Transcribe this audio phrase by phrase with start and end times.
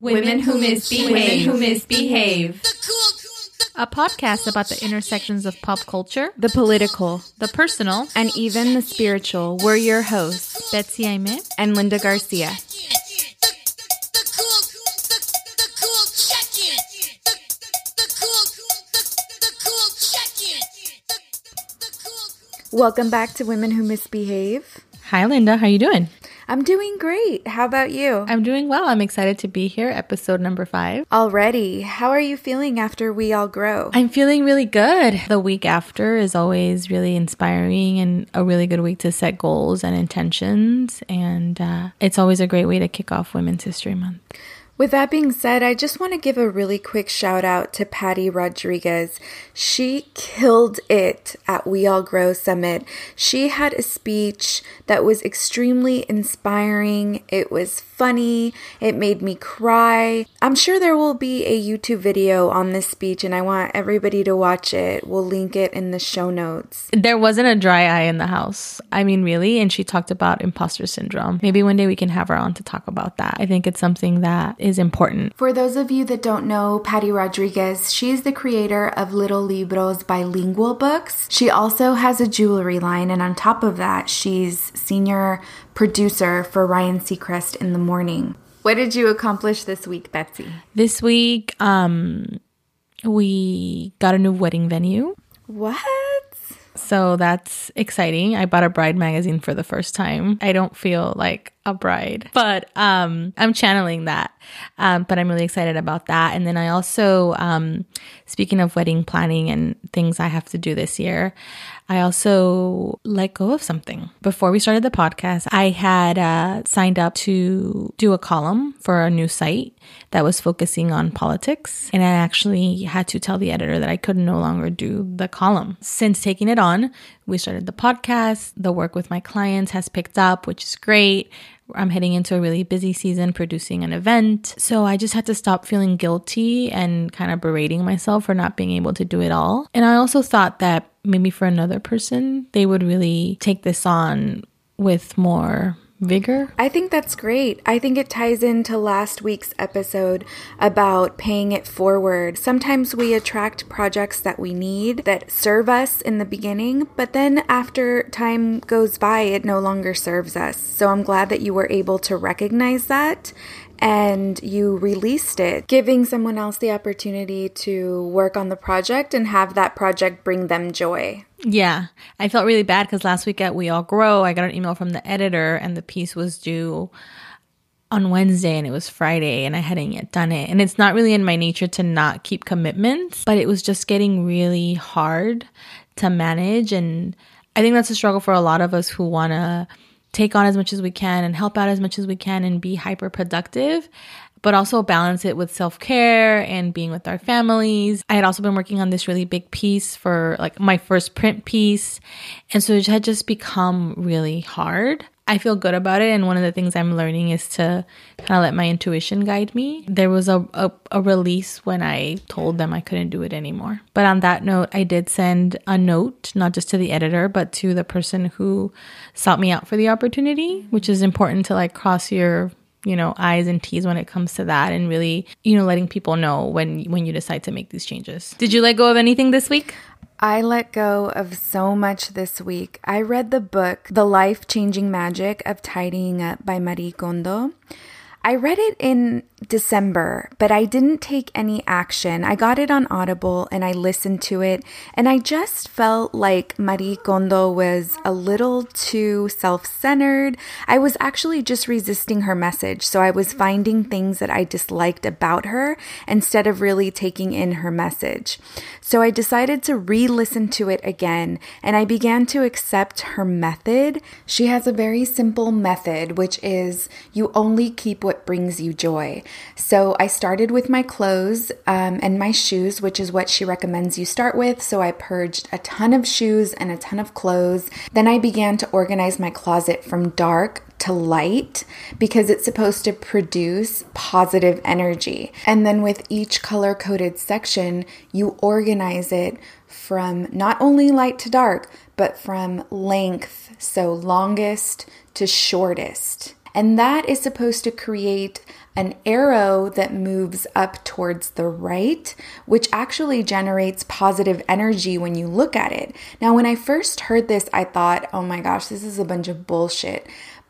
[0.00, 1.10] Women who misbehave.
[1.10, 2.62] Women who misbehave.
[3.74, 8.82] A podcast about the intersections of pop culture, the political, the personal, and even the
[8.82, 9.58] spiritual.
[9.60, 12.52] We're your hosts, Betsy Aime and Linda Garcia.
[22.70, 24.78] Welcome back to Women Who Misbehave.
[25.06, 26.08] Hi Linda, how you doing?
[26.50, 27.46] I'm doing great.
[27.46, 28.24] How about you?
[28.26, 28.88] I'm doing well.
[28.88, 31.04] I'm excited to be here, episode number five.
[31.12, 31.82] Already.
[31.82, 33.90] How are you feeling after We All Grow?
[33.92, 35.20] I'm feeling really good.
[35.28, 39.84] The week after is always really inspiring and a really good week to set goals
[39.84, 41.02] and intentions.
[41.06, 44.20] And uh, it's always a great way to kick off Women's History Month.
[44.78, 47.84] With that being said, I just want to give a really quick shout out to
[47.84, 49.18] Patty Rodriguez.
[49.52, 52.84] She killed it at We All Grow Summit.
[53.16, 57.24] She had a speech that was extremely inspiring.
[57.26, 58.54] It was funny.
[58.80, 60.26] It made me cry.
[60.40, 64.22] I'm sure there will be a YouTube video on this speech and I want everybody
[64.22, 65.08] to watch it.
[65.08, 66.88] We'll link it in the show notes.
[66.92, 68.80] There wasn't a dry eye in the house.
[68.92, 69.58] I mean, really.
[69.58, 71.40] And she talked about imposter syndrome.
[71.42, 73.38] Maybe one day we can have her on to talk about that.
[73.40, 75.36] I think it's something that is important.
[75.36, 80.02] For those of you that don't know Patty Rodriguez, she's the creator of Little Libros
[80.02, 81.26] bilingual books.
[81.30, 85.40] She also has a jewelry line, and on top of that, she's senior
[85.74, 88.36] producer for Ryan Seacrest in the morning.
[88.62, 90.46] What did you accomplish this week, Betsy?
[90.74, 92.38] This week, um,
[93.04, 95.14] we got a new wedding venue.
[95.46, 95.78] What?
[96.74, 98.36] So that's exciting.
[98.36, 100.38] I bought a bride magazine for the first time.
[100.40, 104.32] I don't feel like a bride, but um, I'm channeling that.
[104.78, 106.34] Um, but I'm really excited about that.
[106.34, 107.84] And then I also, um,
[108.26, 111.34] speaking of wedding planning and things I have to do this year,
[111.90, 114.10] I also let go of something.
[114.20, 119.02] Before we started the podcast, I had uh, signed up to do a column for
[119.02, 119.76] a new site
[120.10, 121.88] that was focusing on politics.
[121.92, 125.28] And I actually had to tell the editor that I could no longer do the
[125.28, 125.78] column.
[125.80, 126.90] Since taking it on,
[127.26, 128.52] we started the podcast.
[128.56, 131.30] The work with my clients has picked up, which is great.
[131.74, 134.54] I'm heading into a really busy season producing an event.
[134.58, 138.56] So I just had to stop feeling guilty and kind of berating myself for not
[138.56, 139.68] being able to do it all.
[139.74, 144.44] And I also thought that maybe for another person, they would really take this on
[144.76, 146.52] with more vigor.
[146.58, 147.60] I think that's great.
[147.66, 150.24] I think it ties into last week's episode
[150.58, 152.38] about paying it forward.
[152.38, 157.44] Sometimes we attract projects that we need that serve us in the beginning, but then
[157.48, 160.56] after time goes by, it no longer serves us.
[160.56, 163.32] So I'm glad that you were able to recognize that
[163.78, 169.28] and you released it, giving someone else the opportunity to work on the project and
[169.28, 171.24] have that project bring them joy.
[171.44, 171.86] Yeah,
[172.18, 174.74] I felt really bad because last week at We All Grow, I got an email
[174.74, 176.90] from the editor and the piece was due
[177.90, 180.50] on Wednesday and it was Friday and I hadn't yet done it.
[180.50, 183.86] And it's not really in my nature to not keep commitments, but it was just
[183.86, 185.46] getting really hard
[185.96, 186.72] to manage.
[186.72, 187.16] And
[187.56, 189.68] I think that's a struggle for a lot of us who want to
[190.12, 192.42] take on as much as we can and help out as much as we can
[192.44, 193.88] and be hyper productive
[194.42, 198.02] but also balance it with self care and being with our families.
[198.08, 201.44] I had also been working on this really big piece for like my first print
[201.44, 202.00] piece.
[202.52, 205.04] And so it had just become really hard.
[205.28, 206.08] I feel good about it.
[206.08, 207.84] And one of the things I'm learning is to
[208.16, 209.84] kind of let my intuition guide me.
[209.86, 213.82] There was a, a, a, release when I told them I couldn't do it anymore.
[213.92, 217.52] But on that note, I did send a note, not just to the editor, but
[217.52, 218.72] to the person who
[219.12, 222.50] sought me out for the opportunity, which is important to like cross your
[222.84, 225.88] you know i's and t's when it comes to that and really you know letting
[225.88, 228.96] people know when when you decide to make these changes did you let go of
[228.96, 229.74] anything this week
[230.20, 232.80] I let go of so much this week.
[232.82, 237.52] I read the book, The Life Changing Magic of Tidying Up by Marie Kondo.
[238.24, 242.24] I read it in December, but I didn't take any action.
[242.24, 246.58] I got it on Audible and I listened to it, and I just felt like
[246.58, 250.36] Marie Kondo was a little too self centered.
[250.66, 255.06] I was actually just resisting her message, so I was finding things that I disliked
[255.06, 255.76] about her
[256.08, 258.40] instead of really taking in her message.
[258.80, 263.24] So I decided to re listen to it again, and I began to accept her
[263.24, 264.02] method.
[264.26, 269.22] She has a very simple method, which is you only keep what brings you joy.
[269.56, 273.98] So I started with my clothes um, and my shoes, which is what she recommends
[273.98, 274.62] you start with.
[274.62, 277.70] So I purged a ton of shoes and a ton of clothes.
[277.92, 281.64] Then I began to organize my closet from dark to light
[281.98, 285.32] because it's supposed to produce positive energy.
[285.46, 289.36] And then with each color coded section, you organize it
[289.66, 296.34] from not only light to dark, but from length, so longest to shortest.
[296.54, 298.44] And that is supposed to create
[298.78, 302.14] an arrow that moves up towards the right,
[302.46, 305.96] which actually generates positive energy when you look at it.
[306.20, 309.26] Now, when I first heard this, I thought, oh my gosh, this is a bunch
[309.26, 310.06] of bullshit.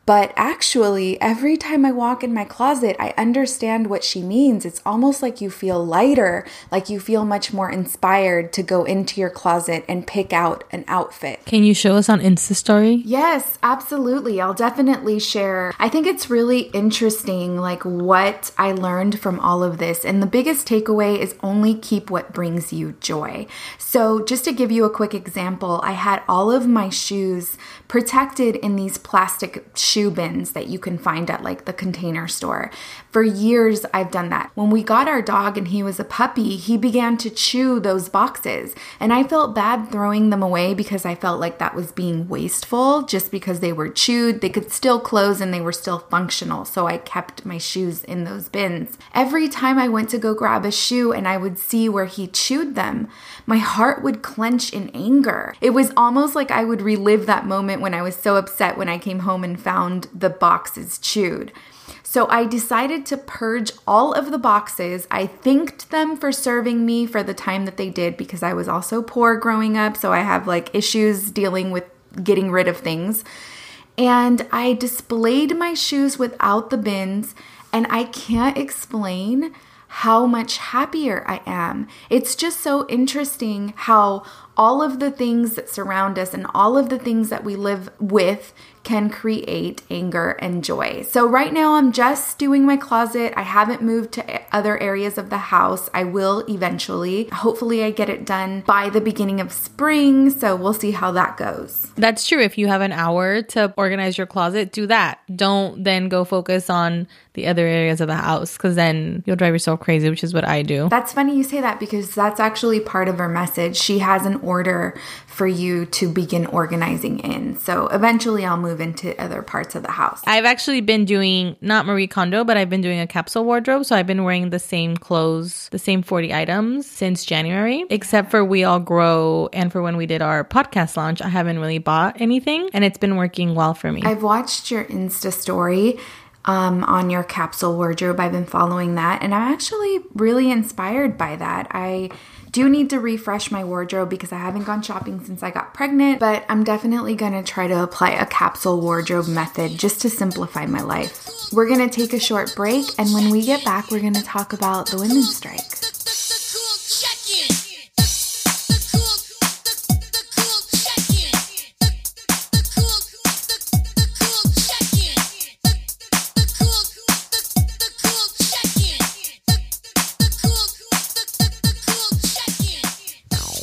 [0.09, 4.65] But actually, every time I walk in my closet, I understand what she means.
[4.65, 9.21] It's almost like you feel lighter, like you feel much more inspired to go into
[9.21, 11.45] your closet and pick out an outfit.
[11.45, 13.03] Can you show us on Insta story?
[13.05, 14.41] Yes, absolutely.
[14.41, 15.75] I'll definitely share.
[15.77, 20.03] I think it's really interesting, like what I learned from all of this.
[20.03, 23.45] And the biggest takeaway is only keep what brings you joy.
[23.77, 27.57] So, just to give you a quick example, I had all of my shoes
[27.87, 29.65] protected in these plastic
[29.99, 32.71] shoe bins that you can find at like the container store.
[33.11, 34.49] For years, I've done that.
[34.55, 38.07] When we got our dog and he was a puppy, he began to chew those
[38.07, 38.73] boxes.
[38.97, 43.01] And I felt bad throwing them away because I felt like that was being wasteful
[43.01, 44.39] just because they were chewed.
[44.39, 46.63] They could still close and they were still functional.
[46.63, 48.97] So I kept my shoes in those bins.
[49.13, 52.25] Every time I went to go grab a shoe and I would see where he
[52.25, 53.09] chewed them,
[53.49, 55.55] my heart would clench in anger.
[55.59, 58.87] It was almost like I would relive that moment when I was so upset when
[58.87, 61.51] I came home and found the boxes chewed.
[62.03, 65.07] So I decided to purge all of the boxes.
[65.09, 68.67] I thanked them for serving me for the time that they did because I was
[68.67, 69.97] also poor growing up.
[69.97, 71.85] So I have like issues dealing with
[72.23, 73.23] getting rid of things.
[73.97, 77.33] And I displayed my shoes without the bins.
[77.73, 79.55] And I can't explain
[79.89, 81.87] how much happier I am.
[82.09, 84.23] It's just so interesting how
[84.55, 87.89] all of the things that surround us and all of the things that we live
[87.99, 88.53] with
[88.83, 91.03] can create anger and joy.
[91.03, 93.33] So, right now, I'm just doing my closet.
[93.35, 95.89] I haven't moved to other areas of the house.
[95.93, 97.29] I will eventually.
[97.31, 100.29] Hopefully, I get it done by the beginning of spring.
[100.29, 101.91] So, we'll see how that goes.
[101.95, 102.41] That's true.
[102.41, 105.19] If you have an hour to organize your closet, do that.
[105.35, 109.53] Don't then go focus on the other areas of the house because then you'll drive
[109.53, 110.89] yourself crazy, which is what I do.
[110.89, 113.77] That's funny you say that because that's actually part of her message.
[113.77, 114.99] She has an order
[115.39, 117.57] for you to begin organizing in.
[117.59, 120.21] So eventually I'll move into other parts of the house.
[120.27, 123.85] I've actually been doing not Marie Kondo, but I've been doing a capsule wardrobe.
[123.85, 128.43] So I've been wearing the same clothes, the same 40 items since January, except for
[128.43, 131.21] We All Grow and for when we did our podcast launch.
[131.21, 134.01] I haven't really bought anything and it's been working well for me.
[134.03, 135.99] I've watched your Insta story
[136.43, 138.19] um, on your capsule wardrobe.
[138.19, 141.67] I've been following that, and I'm actually really inspired by that.
[141.71, 142.09] I
[142.51, 146.19] do need to refresh my wardrobe because I haven't gone shopping since I got pregnant,
[146.19, 150.81] but I'm definitely to try to apply a capsule wardrobe method just to simplify my
[150.81, 151.29] life.
[151.51, 154.87] We're to take a short break, and when we get back, we're to talk about
[154.87, 155.98] the women's strike.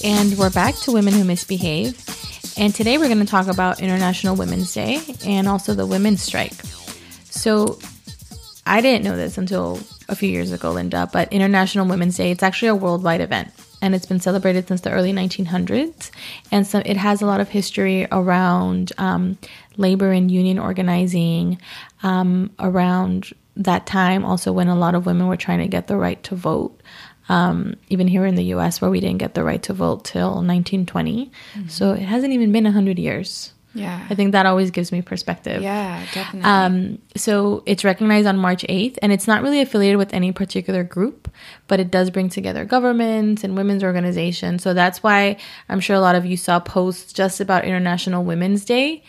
[0.06, 1.98] And we're back to Women Who Misbehave.
[2.56, 6.54] And today we're going to talk about International Women's Day and also the women's strike.
[7.24, 7.80] So
[8.64, 12.44] I didn't know this until a few years ago, Linda, but International Women's Day, it's
[12.44, 13.50] actually a worldwide event
[13.82, 16.12] and it's been celebrated since the early 1900s.
[16.52, 19.36] And so it has a lot of history around um,
[19.76, 21.58] labor and union organizing,
[22.04, 25.96] um, around that time also when a lot of women were trying to get the
[25.96, 26.80] right to vote
[27.28, 30.28] um, even here in the US, where we didn't get the right to vote till
[30.28, 31.30] 1920.
[31.54, 31.68] Mm-hmm.
[31.68, 33.52] So it hasn't even been 100 years.
[33.76, 34.06] Yeah.
[34.08, 35.62] I think that always gives me perspective.
[35.62, 36.50] Yeah, definitely.
[36.50, 40.82] Um, so it's recognized on March 8th, and it's not really affiliated with any particular
[40.82, 41.30] group,
[41.68, 44.62] but it does bring together governments and women's organizations.
[44.62, 45.36] So that's why
[45.68, 49.04] I'm sure a lot of you saw posts just about International Women's Day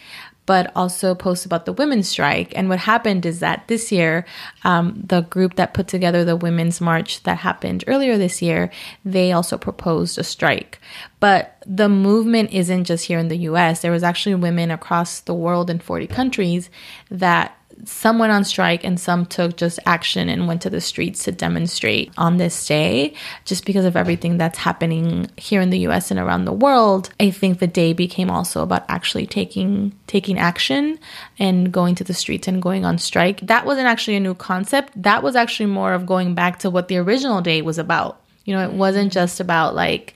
[0.48, 2.52] but also posts about the women's strike.
[2.56, 4.26] And what happened is that this year,
[4.64, 8.72] um, the group that put together the women's march that happened earlier this year,
[9.06, 10.80] they also proposed a strike.
[11.20, 13.82] But the movement isn't just here in the US.
[13.82, 16.70] There was actually women across the world in 40 countries
[17.12, 21.24] that some went on strike and some took just action and went to the streets
[21.26, 23.14] to demonstrate on this day.
[23.46, 27.32] Just because of everything that's happening here in the US and around the world I
[27.32, 31.00] think the day became also about actually taking taking action
[31.40, 33.42] and going to the streets and going on strike.
[33.42, 34.92] That wasn't actually a new concept.
[35.02, 38.22] That was actually more of going back to what the original day was about.
[38.46, 40.16] You know it wasn't just about like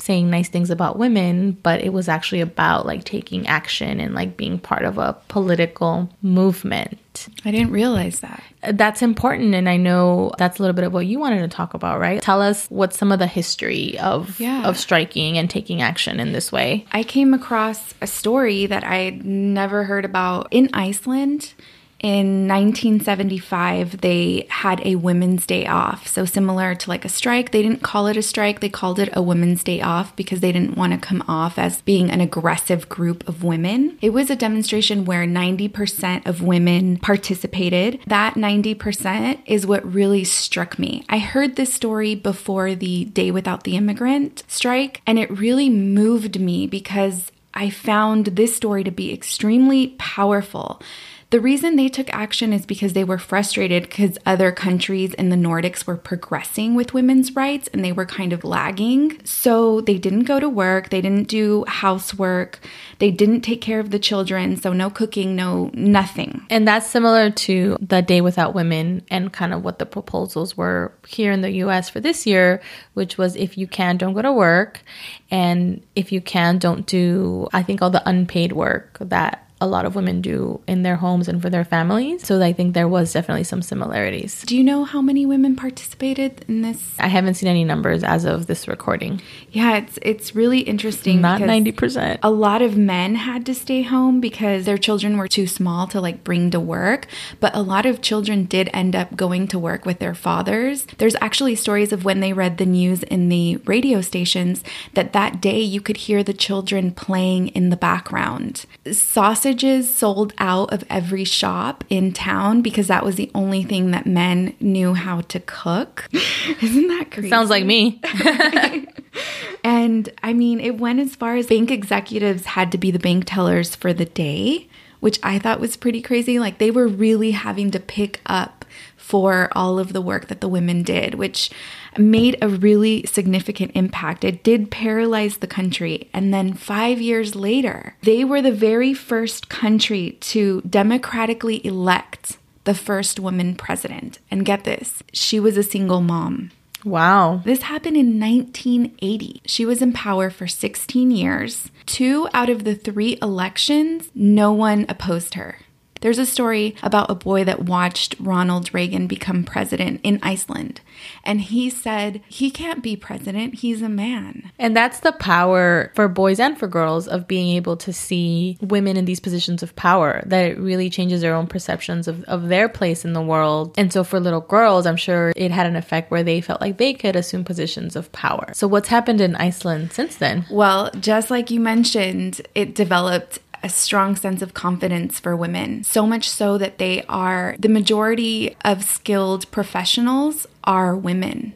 [0.00, 4.36] saying nice things about women, but it was actually about like taking action and like
[4.36, 6.98] being part of a political movement.
[7.44, 8.42] I didn't realize that.
[8.62, 9.54] Uh, that's important.
[9.54, 12.22] And I know that's a little bit of what you wanted to talk about, right?
[12.22, 14.66] Tell us what some of the history of, yeah.
[14.66, 16.86] of striking and taking action in this way.
[16.92, 21.52] I came across a story that I'd never heard about in Iceland
[22.00, 26.06] in 1975, they had a Women's Day off.
[26.06, 29.10] So, similar to like a strike, they didn't call it a strike, they called it
[29.12, 32.88] a Women's Day off because they didn't want to come off as being an aggressive
[32.88, 33.98] group of women.
[34.00, 38.00] It was a demonstration where 90% of women participated.
[38.06, 41.04] That 90% is what really struck me.
[41.08, 46.40] I heard this story before the Day Without the Immigrant strike, and it really moved
[46.40, 50.80] me because I found this story to be extremely powerful
[51.30, 55.36] the reason they took action is because they were frustrated because other countries in the
[55.36, 59.24] Nordics were progressing with women's rights and they were kind of lagging.
[59.24, 62.58] So they didn't go to work, they didn't do housework,
[62.98, 64.56] they didn't take care of the children.
[64.56, 66.44] So no cooking, no nothing.
[66.50, 70.92] And that's similar to the Day Without Women and kind of what the proposals were
[71.06, 72.60] here in the US for this year,
[72.94, 74.82] which was if you can, don't go to work.
[75.30, 79.84] And if you can, don't do, I think, all the unpaid work that a lot
[79.84, 82.26] of women do in their homes and for their families.
[82.26, 84.42] So I think there was definitely some similarities.
[84.46, 86.94] Do you know how many women participated in this?
[86.98, 89.20] I haven't seen any numbers as of this recording.
[89.50, 91.20] Yeah, it's it's really interesting.
[91.20, 92.20] Not ninety percent.
[92.22, 96.00] A lot of men had to stay home because their children were too small to
[96.00, 97.06] like bring to work.
[97.38, 100.86] But a lot of children did end up going to work with their fathers.
[100.98, 104.64] There's actually stories of when they read the news in the radio stations
[104.94, 108.64] that that day you could hear the children playing in the background.
[108.90, 113.90] Sausage sausages sold out of every shop in town because that was the only thing
[113.90, 116.08] that men knew how to cook.
[116.62, 117.28] Isn't that crazy?
[117.28, 118.00] Sounds like me.
[119.64, 123.24] and I mean, it went as far as bank executives had to be the bank
[123.26, 124.68] tellers for the day,
[125.00, 126.38] which I thought was pretty crazy.
[126.38, 128.64] Like they were really having to pick up
[128.96, 131.50] for all of the work that the women did, which
[131.98, 134.24] made a really significant impact.
[134.24, 136.08] It did paralyze the country.
[136.12, 142.74] And then five years later, they were the very first country to democratically elect the
[142.74, 144.18] first woman president.
[144.30, 146.50] And get this, she was a single mom.
[146.84, 147.42] Wow.
[147.44, 149.42] This happened in 1980.
[149.44, 151.70] She was in power for 16 years.
[151.86, 155.58] Two out of the three elections, no one opposed her.
[156.00, 160.80] There's a story about a boy that watched Ronald Reagan become president in Iceland.
[161.24, 164.50] And he said, he can't be president, he's a man.
[164.58, 168.96] And that's the power for boys and for girls of being able to see women
[168.96, 172.68] in these positions of power, that it really changes their own perceptions of, of their
[172.68, 173.74] place in the world.
[173.76, 176.78] And so for little girls, I'm sure it had an effect where they felt like
[176.78, 178.52] they could assume positions of power.
[178.54, 180.46] So what's happened in Iceland since then?
[180.50, 185.84] Well, just like you mentioned, it developed a strong sense of confidence for women.
[185.84, 191.54] So much so that they are the majority of skilled professionals are women.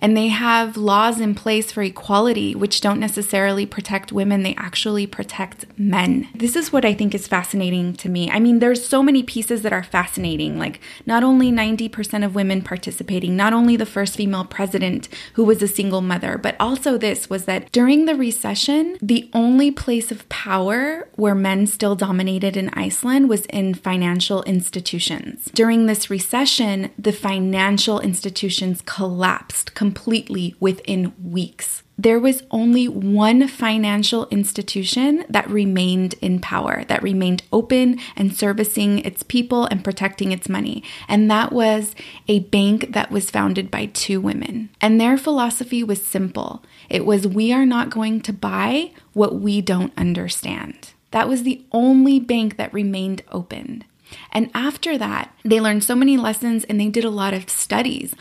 [0.00, 5.06] And they have laws in place for equality, which don't necessarily protect women, they actually
[5.06, 6.28] protect men.
[6.34, 8.30] This is what I think is fascinating to me.
[8.30, 12.62] I mean, there's so many pieces that are fascinating, like not only 90% of women
[12.62, 17.28] participating, not only the first female president who was a single mother, but also this
[17.28, 22.70] was that during the recession, the only place of power where men still dominated in
[22.70, 25.50] Iceland was in financial institutions.
[25.52, 31.82] During this recession, the financial institutions collapsed completely completely within weeks.
[31.98, 39.00] There was only one financial institution that remained in power, that remained open and servicing
[39.00, 40.84] its people and protecting its money.
[41.08, 41.96] And that was
[42.28, 44.70] a bank that was founded by two women.
[44.80, 49.60] And their philosophy was simple it was, we are not going to buy what we
[49.60, 50.92] don't understand.
[51.10, 53.84] That was the only bank that remained open.
[54.32, 58.14] And after that, they learned so many lessons and they did a lot of studies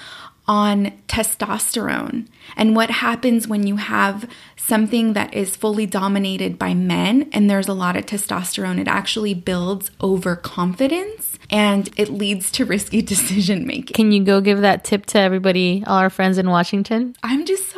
[0.50, 2.28] on testosterone
[2.58, 4.28] and what happens when you have
[4.58, 8.80] something that is fully dominated by men and there's a lot of testosterone.
[8.80, 13.94] It actually builds overconfidence and it leads to risky decision making.
[13.94, 17.16] Can you go give that tip to everybody, all our friends in Washington?
[17.22, 17.69] I'm just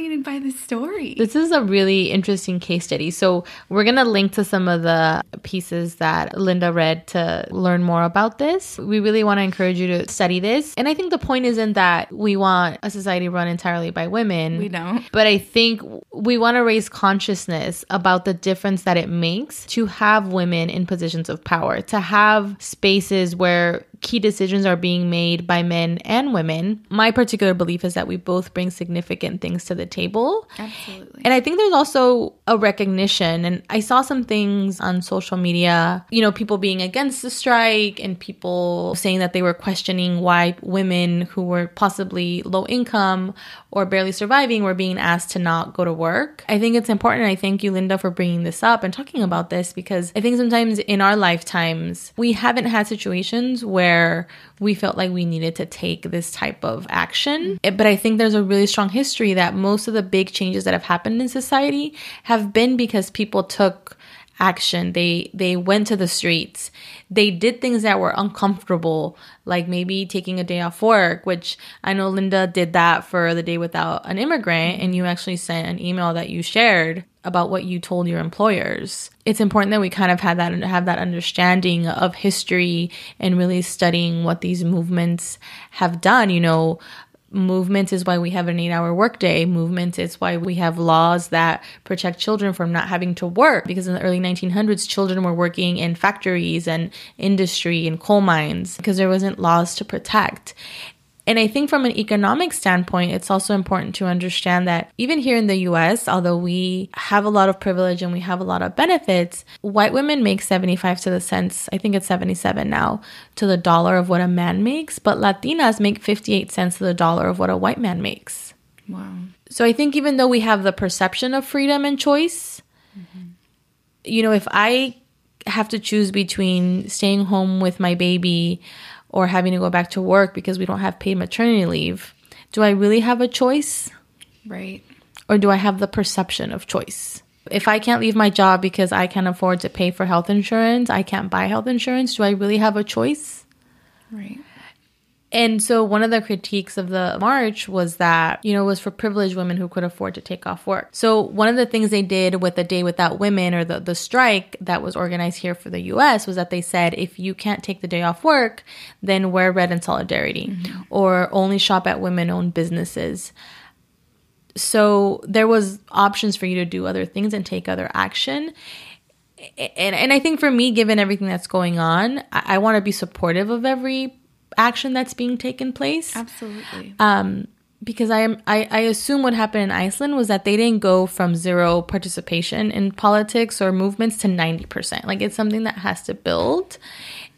[0.00, 1.14] fascinated by this story.
[1.14, 3.10] This is a really interesting case study.
[3.10, 7.82] So, we're going to link to some of the pieces that Linda read to learn
[7.82, 8.78] more about this.
[8.78, 10.74] We really want to encourage you to study this.
[10.76, 14.58] And I think the point isn't that we want a society run entirely by women.
[14.58, 15.04] We don't.
[15.12, 15.82] But I think
[16.14, 20.86] we want to raise consciousness about the difference that it makes to have women in
[20.86, 26.32] positions of power, to have spaces where key decisions are being made by men and
[26.32, 26.84] women.
[26.88, 30.48] My particular belief is that we both bring significant things to the table.
[30.58, 31.22] Absolutely.
[31.24, 33.44] And I think there's also a recognition.
[33.44, 38.00] And I saw some things on social media, you know, people being against the strike
[38.00, 43.34] and people saying that they were questioning why women who were possibly low income
[43.70, 46.44] or barely surviving were being asked to not go to work.
[46.48, 47.26] I think it's important.
[47.26, 50.38] I thank you, Linda, for bringing this up and talking about this because I think
[50.38, 53.89] sometimes in our lifetimes, we haven't had situations where
[54.60, 57.58] we felt like we needed to take this type of action.
[57.62, 60.74] But I think there's a really strong history that most of the big changes that
[60.74, 61.94] have happened in society
[62.24, 63.96] have been because people took
[64.40, 64.92] action.
[64.94, 66.70] They they went to the streets.
[67.10, 71.92] They did things that were uncomfortable like maybe taking a day off work which i
[71.92, 75.84] know linda did that for the day without an immigrant and you actually sent an
[75.84, 79.10] email that you shared about what you told your employers.
[79.26, 83.62] It's important that we kind of have that have that understanding of history and really
[83.62, 85.38] studying what these movements
[85.72, 86.30] have done.
[86.30, 86.78] You know
[87.30, 89.44] movement is why we have an eight hour workday.
[89.44, 93.86] Movement is why we have laws that protect children from not having to work because
[93.86, 98.96] in the early 1900s, children were working in factories and industry and coal mines because
[98.96, 100.54] there wasn't laws to protect.
[101.26, 105.36] And I think from an economic standpoint, it's also important to understand that even here
[105.36, 108.62] in the US, although we have a lot of privilege and we have a lot
[108.62, 113.02] of benefits, white women make 75 to the cents, I think it's 77 now,
[113.36, 116.94] to the dollar of what a man makes, but Latinas make 58 cents to the
[116.94, 118.54] dollar of what a white man makes.
[118.88, 119.12] Wow.
[119.50, 122.62] So I think even though we have the perception of freedom and choice,
[122.98, 123.28] mm-hmm.
[124.04, 124.96] you know, if I
[125.46, 128.60] have to choose between staying home with my baby
[129.10, 132.14] or having to go back to work because we don't have paid maternity leave,
[132.52, 133.90] do I really have a choice?
[134.46, 134.82] Right.
[135.28, 137.22] Or do I have the perception of choice?
[137.50, 140.90] If I can't leave my job because I can't afford to pay for health insurance,
[140.90, 143.44] I can't buy health insurance, do I really have a choice?
[144.10, 144.38] Right.
[145.32, 148.90] And so one of the critiques of the march was that, you know, was for
[148.90, 150.88] privileged women who could afford to take off work.
[150.90, 153.94] So one of the things they did with the Day Without Women or the, the
[153.94, 157.62] strike that was organized here for the US was that they said if you can't
[157.62, 158.64] take the day off work,
[159.02, 160.82] then wear red in solidarity mm-hmm.
[160.90, 163.32] or only shop at women owned businesses.
[164.56, 168.52] So there was options for you to do other things and take other action
[169.56, 172.82] and and I think for me, given everything that's going on, I, I want to
[172.82, 174.19] be supportive of every
[174.56, 176.16] action that's being taken place.
[176.16, 176.94] Absolutely.
[176.98, 177.48] Um,
[177.82, 181.06] because I am I, I assume what happened in Iceland was that they didn't go
[181.06, 185.06] from zero participation in politics or movements to 90%.
[185.06, 186.78] Like it's something that has to build.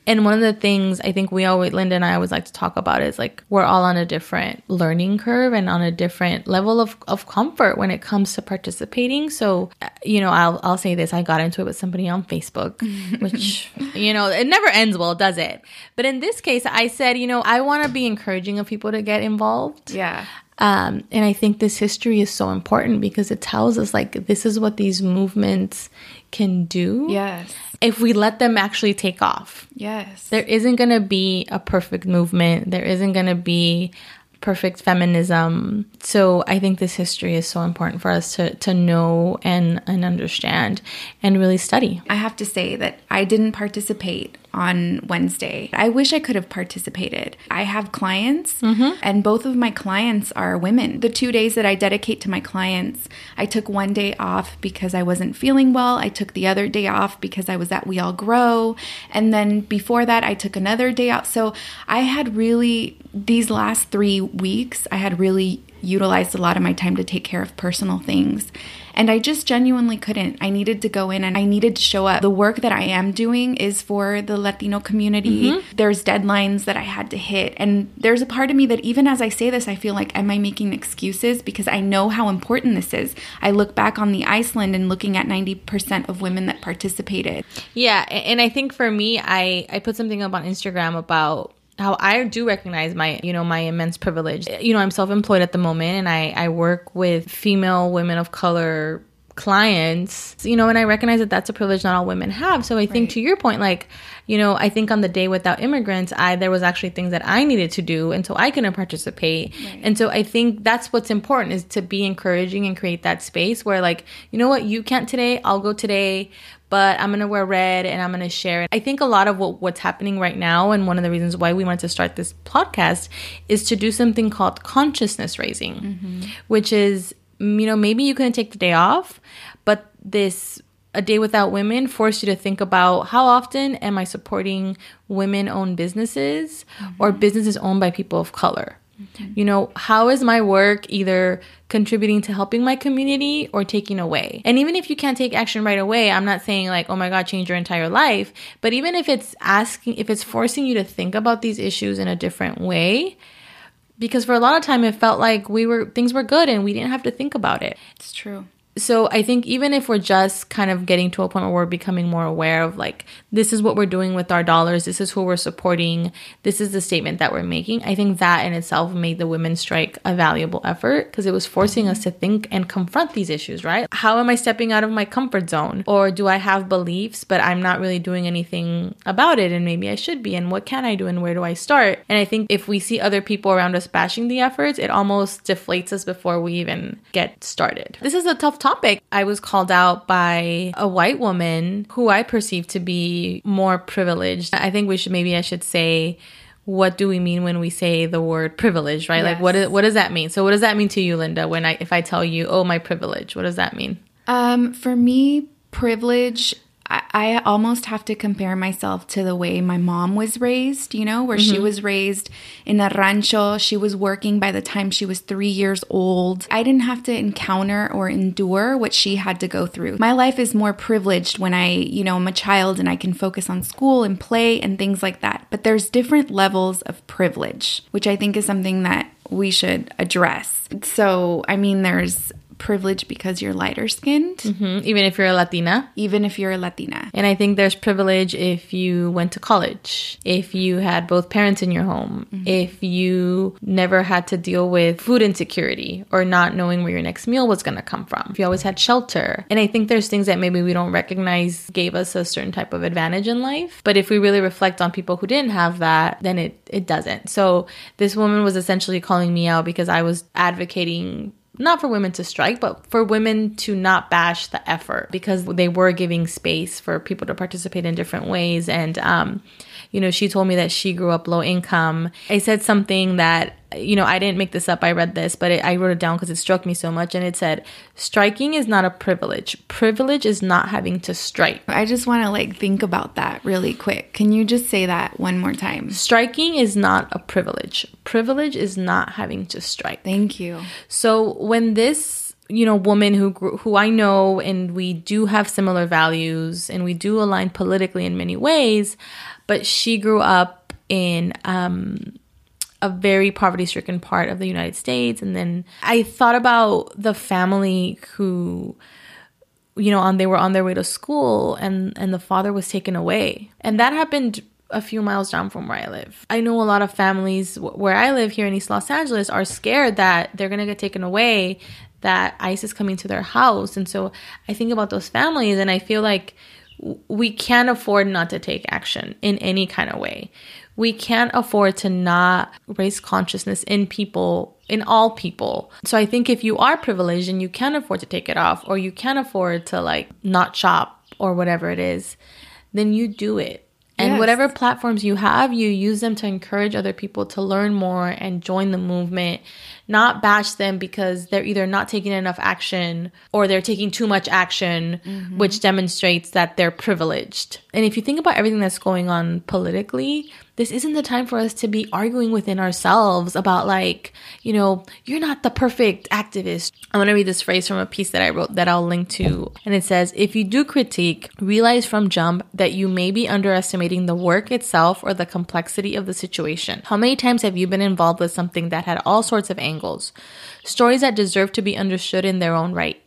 [0.06, 2.52] And one of the things I think we always, Linda and I always like to
[2.52, 6.48] talk about is like we're all on a different learning curve and on a different
[6.48, 9.30] level of, of comfort when it comes to participating.
[9.30, 9.70] So,
[10.02, 12.80] you know, I'll, I'll say this I got into it with somebody on Facebook,
[13.20, 15.62] which, you know, it never ends well, does it?
[15.94, 18.90] But in this case, I said, you know, I want to be encouraging of people
[18.90, 19.92] to get involved.
[19.92, 20.26] Yeah.
[20.58, 24.44] Um, and I think this history is so important because it tells us like this
[24.44, 25.90] is what these movements
[26.32, 27.06] can do.
[27.08, 29.66] Yes if we let them actually take off.
[29.74, 30.28] Yes.
[30.28, 32.70] There isn't going to be a perfect movement.
[32.70, 33.92] There isn't going to be
[34.40, 35.86] perfect feminism.
[36.00, 40.04] So I think this history is so important for us to, to know and, and
[40.04, 40.82] understand
[41.22, 42.02] and really study.
[42.08, 45.70] I have to say that I didn't participate on Wednesday.
[45.72, 47.36] I wish I could have participated.
[47.50, 48.98] I have clients, mm-hmm.
[49.02, 51.00] and both of my clients are women.
[51.00, 54.94] The two days that I dedicate to my clients, I took one day off because
[54.94, 55.96] I wasn't feeling well.
[55.96, 58.76] I took the other day off because I was at We All Grow.
[59.10, 61.26] And then before that, I took another day off.
[61.26, 61.54] So
[61.88, 66.72] I had really, these last three weeks, I had really utilized a lot of my
[66.72, 68.50] time to take care of personal things.
[68.94, 70.38] And I just genuinely couldn't.
[70.40, 72.22] I needed to go in and I needed to show up.
[72.22, 75.50] The work that I am doing is for the Latino community.
[75.50, 75.76] Mm-hmm.
[75.76, 77.54] There's deadlines that I had to hit.
[77.56, 80.16] And there's a part of me that even as I say this, I feel like,
[80.16, 81.42] am I making excuses?
[81.42, 83.14] Because I know how important this is.
[83.40, 87.44] I look back on the Iceland and looking at 90% of women that participated.
[87.74, 88.04] Yeah.
[88.10, 92.24] And I think for me, I, I put something up on Instagram about how I
[92.24, 94.48] do recognize my, you know, my immense privilege.
[94.48, 98.30] You know, I'm self-employed at the moment and I, I work with female women of
[98.30, 99.02] color
[99.34, 102.64] clients, you know, and I recognize that that's a privilege not all women have.
[102.64, 103.10] So I think right.
[103.14, 103.88] to your point, like,
[104.26, 107.26] you know, I think on the day without immigrants, I there was actually things that
[107.26, 109.54] I needed to do and so I couldn't participate.
[109.64, 109.80] Right.
[109.82, 113.64] And so I think that's what's important is to be encouraging and create that space
[113.64, 116.30] where like, you know what, you can't today, I'll go today,
[116.72, 118.68] but I'm gonna wear red and I'm gonna share it.
[118.72, 121.36] I think a lot of what, what's happening right now, and one of the reasons
[121.36, 123.10] why we wanted to start this podcast,
[123.48, 126.20] is to do something called consciousness raising, mm-hmm.
[126.46, 129.20] which is, you know, maybe you couldn't take the day off,
[129.66, 130.62] but this
[130.94, 134.76] a day without women forced you to think about how often am I supporting
[135.08, 136.64] women owned businesses
[136.98, 137.18] or mm-hmm.
[137.18, 138.76] businesses owned by people of color?
[139.00, 139.32] Mm-hmm.
[139.34, 144.42] You know, how is my work either contributing to helping my community or taking away?
[144.44, 147.08] And even if you can't take action right away, I'm not saying like, oh my
[147.08, 148.32] God, change your entire life.
[148.60, 152.06] But even if it's asking, if it's forcing you to think about these issues in
[152.06, 153.16] a different way,
[153.98, 156.64] because for a lot of time it felt like we were things were good and
[156.64, 157.78] we didn't have to think about it.
[157.96, 161.44] It's true so I think even if we're just kind of getting to a point
[161.44, 164.86] where we're becoming more aware of like this is what we're doing with our dollars,
[164.86, 166.10] this is who we're supporting,
[166.42, 167.82] this is the statement that we're making.
[167.84, 171.44] I think that in itself made the women's strike a valuable effort because it was
[171.44, 173.86] forcing us to think and confront these issues, right?
[173.92, 175.84] How am I stepping out of my comfort zone?
[175.86, 179.90] Or do I have beliefs but I'm not really doing anything about it and maybe
[179.90, 181.98] I should be and what can I do and where do I start?
[182.08, 185.44] And I think if we see other people around us bashing the efforts, it almost
[185.44, 187.98] deflates us before we even get started.
[188.00, 189.02] This is a tough topic.
[189.10, 194.54] I was called out by a white woman who I perceive to be more privileged.
[194.54, 196.18] I think we should maybe I should say
[196.64, 199.24] what do we mean when we say the word privilege, right?
[199.24, 200.30] Like what is, what does that mean?
[200.30, 202.62] So what does that mean to you, Linda, when I if I tell you, "Oh,
[202.62, 203.98] my privilege." What does that mean?
[204.28, 206.54] Um for me, privilege
[206.92, 211.06] I, I almost have to compare myself to the way my mom was raised, you
[211.06, 211.54] know, where mm-hmm.
[211.54, 212.28] she was raised
[212.66, 213.56] in a rancho.
[213.56, 216.46] She was working by the time she was three years old.
[216.50, 219.96] I didn't have to encounter or endure what she had to go through.
[219.98, 223.14] My life is more privileged when I, you know, I'm a child and I can
[223.14, 225.46] focus on school and play and things like that.
[225.48, 230.68] But there's different levels of privilege, which I think is something that we should address.
[230.82, 234.38] So, I mean, there's privilege because you're lighter skinned.
[234.38, 234.86] Mm-hmm.
[234.86, 235.90] Even if you're a Latina.
[235.96, 237.10] Even if you're a Latina.
[237.12, 241.60] And I think there's privilege if you went to college, if you had both parents
[241.60, 242.46] in your home, mm-hmm.
[242.46, 247.26] if you never had to deal with food insecurity or not knowing where your next
[247.26, 249.44] meal was going to come from, if you always had shelter.
[249.50, 252.72] And I think there's things that maybe we don't recognize gave us a certain type
[252.72, 253.82] of advantage in life.
[253.82, 257.28] But if we really reflect on people who didn't have that, then it, it doesn't.
[257.28, 262.12] So this woman was essentially calling me out because I was advocating not for women
[262.12, 266.80] to strike, but for women to not bash the effort because they were giving space
[266.80, 268.68] for people to participate in different ways.
[268.68, 269.42] And, um,
[269.92, 272.10] you know, she told me that she grew up low income.
[272.28, 274.84] I said something that you know, I didn't make this up.
[274.84, 277.14] I read this, but it, I wrote it down because it struck me so much.
[277.14, 279.56] And it said, striking is not a privilege.
[279.68, 281.62] Privilege is not having to strike.
[281.68, 284.12] I just want to like think about that really quick.
[284.12, 285.90] Can you just say that one more time?
[285.90, 287.86] Striking is not a privilege.
[288.04, 290.04] Privilege is not having to strike.
[290.04, 290.60] Thank you.
[290.88, 295.48] So when this you know woman who grew, who I know and we do have
[295.48, 298.96] similar values and we do align politically in many ways,
[299.46, 302.14] but she grew up in um
[302.82, 305.22] a very poverty stricken part of the United States.
[305.22, 308.76] And then I thought about the family who
[309.76, 312.68] you know on they were on their way to school and and the father was
[312.68, 316.26] taken away and that happened a few miles down from where I live.
[316.30, 319.44] I know a lot of families where I live here in East Los Angeles are
[319.44, 321.58] scared that they're going to get taken away,
[322.00, 323.76] that ICE is coming to their house.
[323.76, 324.12] And so
[324.48, 326.34] I think about those families and I feel like
[327.08, 330.30] we can't afford not to take action in any kind of way
[330.76, 335.70] we can't afford to not raise consciousness in people in all people.
[335.84, 338.64] So I think if you are privileged and you can afford to take it off
[338.66, 342.16] or you can afford to like not shop or whatever it is,
[342.72, 343.68] then you do it.
[343.98, 344.18] And yes.
[344.18, 348.42] whatever platforms you have, you use them to encourage other people to learn more and
[348.42, 349.42] join the movement,
[349.88, 354.28] not bash them because they're either not taking enough action or they're taking too much
[354.28, 355.38] action, mm-hmm.
[355.38, 357.60] which demonstrates that they're privileged.
[357.74, 361.38] And if you think about everything that's going on politically, this isn't the time for
[361.38, 366.72] us to be arguing within ourselves about like, you know, you're not the perfect activist.
[366.92, 369.08] I want to read this phrase from a piece that I wrote that I'll link
[369.10, 369.50] to.
[369.64, 374.04] And it says, if you do critique, realize from jump that you may be underestimating
[374.04, 376.82] the work itself or the complexity of the situation.
[376.84, 380.12] How many times have you been involved with something that had all sorts of angles?
[380.64, 383.02] Stories that deserve to be understood in their own right.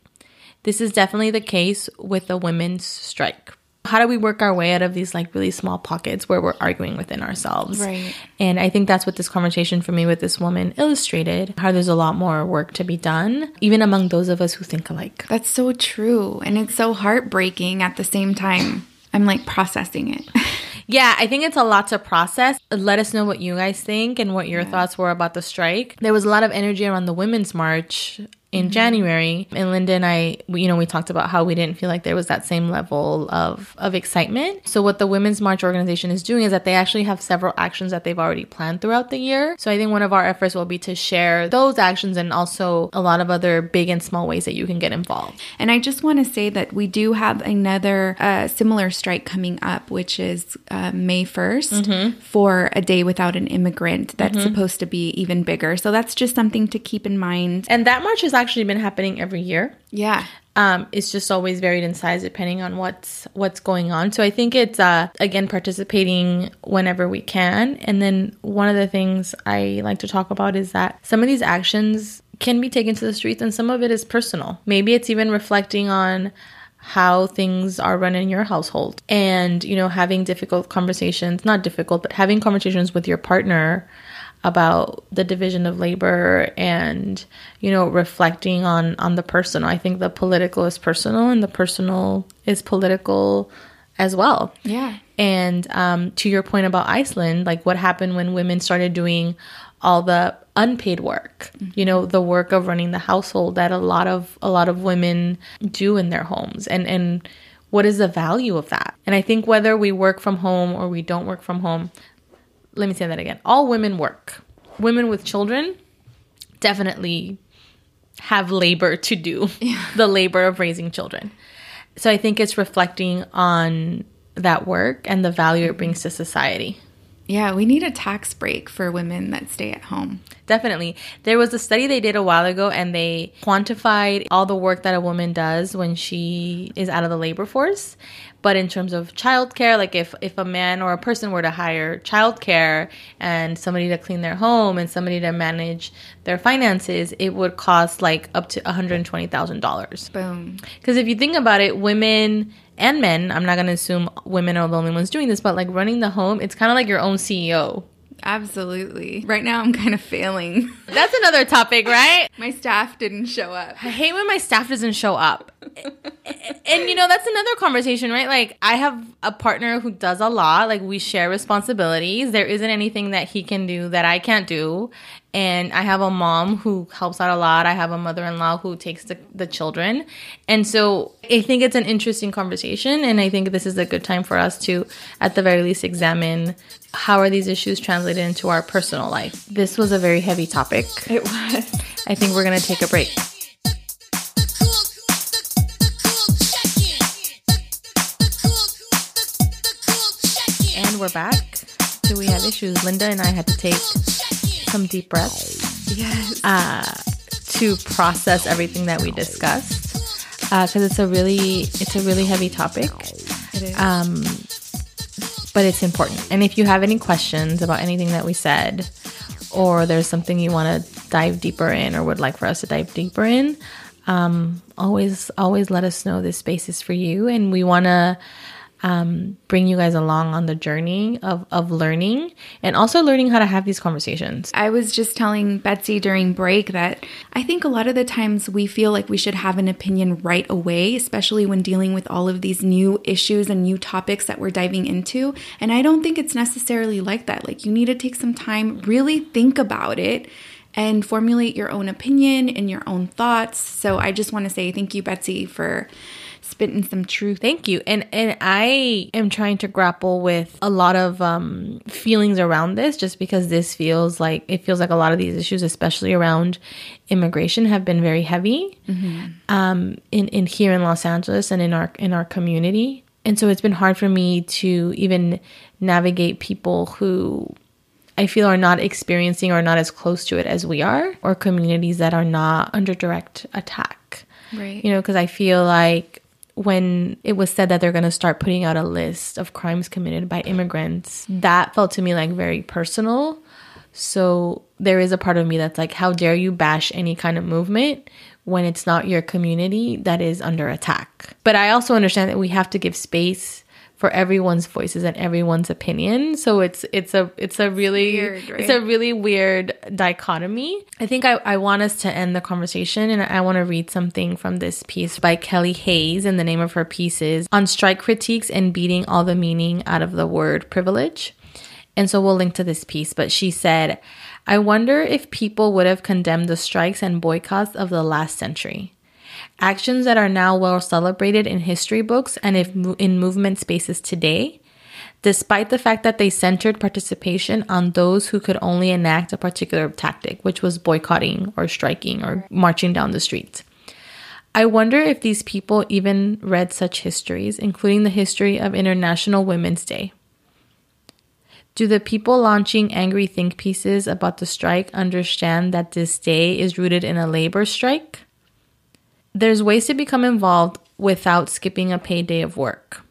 [0.64, 3.54] This is definitely the case with the women's strike.
[3.86, 6.56] How do we work our way out of these like really small pockets where we're
[6.60, 7.80] arguing within ourselves?
[7.80, 8.16] Right.
[8.40, 11.88] And i think that's what this conversation for me with this woman illustrated how there's
[11.88, 15.28] a lot more work to be done even among those of us who think alike.
[15.28, 16.42] That's so true.
[16.44, 18.88] And it's so heartbreaking at the same time.
[19.14, 20.28] I'm like processing it
[20.88, 22.60] yeah, I think it's a lot to process.
[22.72, 24.70] Let us know what you guys think and what your yeah.
[24.70, 25.98] thoughts were about the strike.
[26.00, 28.22] There was a lot of energy around the Women's March
[28.56, 29.48] in January.
[29.52, 32.04] And Linda and I, we, you know, we talked about how we didn't feel like
[32.04, 34.68] there was that same level of, of excitement.
[34.68, 37.92] So what the Women's March organization is doing is that they actually have several actions
[37.92, 39.56] that they've already planned throughout the year.
[39.60, 42.90] So I think one of our efforts will be to share those actions and also
[42.94, 45.40] a lot of other big and small ways that you can get involved.
[45.60, 49.60] And I just want to say that we do have another uh, similar strike coming
[49.62, 54.18] up, which is uh, May 1st for a day without an immigrant.
[54.18, 55.76] That's supposed to be even bigger.
[55.78, 57.66] So that's just something to keep in mind.
[57.70, 59.76] And that march has actually been happening every year.
[59.90, 60.26] Yeah.
[60.56, 64.12] um, it's just always varied in size depending on what's what's going on.
[64.12, 67.76] So I think it's uh, again participating whenever we can.
[67.78, 71.28] And then one of the things I like to talk about is that some of
[71.28, 74.60] these actions can be taken to the streets, and some of it is personal.
[74.66, 76.32] Maybe it's even reflecting on
[76.78, 82.04] how things are run in your household and you know having difficult conversations not difficult
[82.04, 83.90] but having conversations with your partner
[84.46, 87.26] about the division of labor and
[87.60, 89.68] you know reflecting on on the personal.
[89.68, 93.50] I think the political is personal and the personal is political
[93.98, 94.54] as well.
[94.64, 94.98] Yeah.
[95.18, 99.36] and um, to your point about iceland like what happened when women started doing
[99.82, 101.52] all the unpaid work?
[101.76, 104.84] You know the work of running the household that a lot of a lot of
[104.84, 105.38] women
[105.72, 106.68] do in their homes.
[106.68, 107.28] And and
[107.72, 108.96] what is the value of that?
[109.06, 111.92] And i think whether we work from home or we don't work from home
[112.76, 113.40] let me say that again.
[113.46, 114.42] All women work.
[114.80, 115.76] Women with children
[116.60, 117.38] definitely
[118.20, 119.50] have labor to do,
[119.96, 121.32] the labor of raising children.
[121.98, 124.04] So I think it's reflecting on
[124.36, 126.78] that work and the value it brings to society.
[127.28, 127.54] Yeah.
[127.54, 130.22] We need a tax break for women that stay at home.
[130.46, 130.96] Definitely.
[131.24, 134.84] There was a study they did a while ago and they quantified all the work
[134.84, 137.98] that a woman does when she is out of the labor force.
[138.44, 141.50] But in terms of childcare, like if, if a man or a person were to
[141.50, 145.92] hire childcare and somebody to clean their home and somebody to manage
[146.26, 150.12] their finances, it would cost like up to $120,000.
[150.12, 150.58] Boom.
[150.80, 154.58] Because if you think about it, women and men, I'm not going to assume women
[154.58, 156.88] are the only ones doing this, but like running the home, it's kind of like
[156.88, 157.84] your own CEO.
[158.24, 159.24] Absolutely.
[159.28, 160.72] Right now, I'm kind of failing.
[160.88, 162.28] That's another topic, right?
[162.38, 163.76] My staff didn't show up.
[163.84, 165.52] I hate when my staff doesn't show up.
[166.66, 168.28] and you know, that's another conversation, right?
[168.28, 170.68] Like, I have a partner who does a lot.
[170.68, 172.32] Like, we share responsibilities.
[172.32, 174.92] There isn't anything that he can do that I can't do.
[175.34, 177.66] And I have a mom who helps out a lot.
[177.66, 180.06] I have a mother in law who takes the, the children.
[180.48, 183.04] And so I think it's an interesting conversation.
[183.04, 184.88] And I think this is a good time for us to,
[185.20, 186.56] at the very least, examine
[186.96, 189.46] how are these issues translated into our personal life.
[189.48, 190.86] This was a very heavy topic.
[191.10, 191.82] It was.
[192.08, 193.14] I think we're going to take a break.
[200.78, 201.62] And we're back.
[202.04, 202.84] Do we have issues?
[202.84, 206.42] Linda and I had to take some deep breaths Yes.
[207.60, 209.94] to process everything that we discussed
[210.44, 212.92] because it's a really it's a really heavy topic,
[213.54, 213.80] it is.
[213.80, 214.24] um,
[215.56, 216.28] but it's important.
[216.30, 218.90] And if you have any questions about anything that we said,
[219.52, 222.68] or there's something you want to dive deeper in, or would like for us to
[222.68, 223.56] dive deeper in,
[224.06, 226.22] um, always always let us know.
[226.22, 228.18] This space is for you, and we want to
[228.86, 233.40] um, bring you guys along on the journey of, of learning and also learning how
[233.40, 234.52] to have these conversations.
[234.54, 238.48] I was just telling Betsy during break that I think a lot of the times
[238.48, 242.30] we feel like we should have an opinion right away, especially when dealing with all
[242.30, 245.34] of these new issues and new topics that we're diving into.
[245.60, 247.48] And I don't think it's necessarily like that.
[247.48, 250.28] Like, you need to take some time, really think about it.
[250.78, 253.58] And formulate your own opinion and your own thoughts.
[253.60, 255.88] So I just want to say thank you, Betsy, for
[256.46, 257.40] spitting some truth.
[257.40, 257.82] Thank you.
[257.88, 262.98] And and I am trying to grapple with a lot of um, feelings around this,
[262.98, 266.58] just because this feels like it feels like a lot of these issues, especially around
[267.10, 268.78] immigration, have been very heavy
[269.50, 273.04] um, in in here in Los Angeles and in our in our community.
[273.26, 275.40] And so it's been hard for me to even
[275.80, 277.52] navigate people who
[278.18, 281.36] I feel are not experiencing or not as close to it as we are, or
[281.36, 284.26] communities that are not under direct attack.
[284.54, 284.84] Right.
[284.86, 286.22] You know, because I feel like
[286.56, 289.90] when it was said that they're going to start putting out a list of crimes
[289.90, 293.38] committed by immigrants, that felt to me like very personal.
[293.92, 297.38] So there is a part of me that's like, how dare you bash any kind
[297.38, 298.10] of movement
[298.46, 301.36] when it's not your community that is under attack?
[301.44, 303.65] But I also understand that we have to give space
[303.96, 306.36] for everyone's voices and everyone's opinion.
[306.38, 308.60] So it's it's a it's a really weird, right?
[308.60, 310.84] it's a really weird dichotomy.
[311.00, 313.90] I think I, I want us to end the conversation and I want to read
[313.90, 317.66] something from this piece by Kelly Hayes and the name of her piece is On
[317.66, 321.36] Strike Critiques and Beating All the Meaning Out of the Word Privilege.
[321.98, 323.14] And so we'll link to this piece.
[323.14, 324.00] But she said,
[324.46, 328.94] I wonder if people would have condemned the strikes and boycotts of the last century.
[329.60, 334.60] Actions that are now well celebrated in history books and if in movement spaces today,
[335.22, 339.90] despite the fact that they centered participation on those who could only enact a particular
[339.90, 343.64] tactic, which was boycotting or striking or marching down the streets.
[344.54, 349.84] I wonder if these people even read such histories, including the history of International Women's
[349.84, 350.14] Day.
[351.76, 356.78] Do the people launching angry think pieces about the strike understand that this day is
[356.78, 358.25] rooted in a labor strike?
[359.36, 363.02] There's ways to become involved without skipping a paid day of work.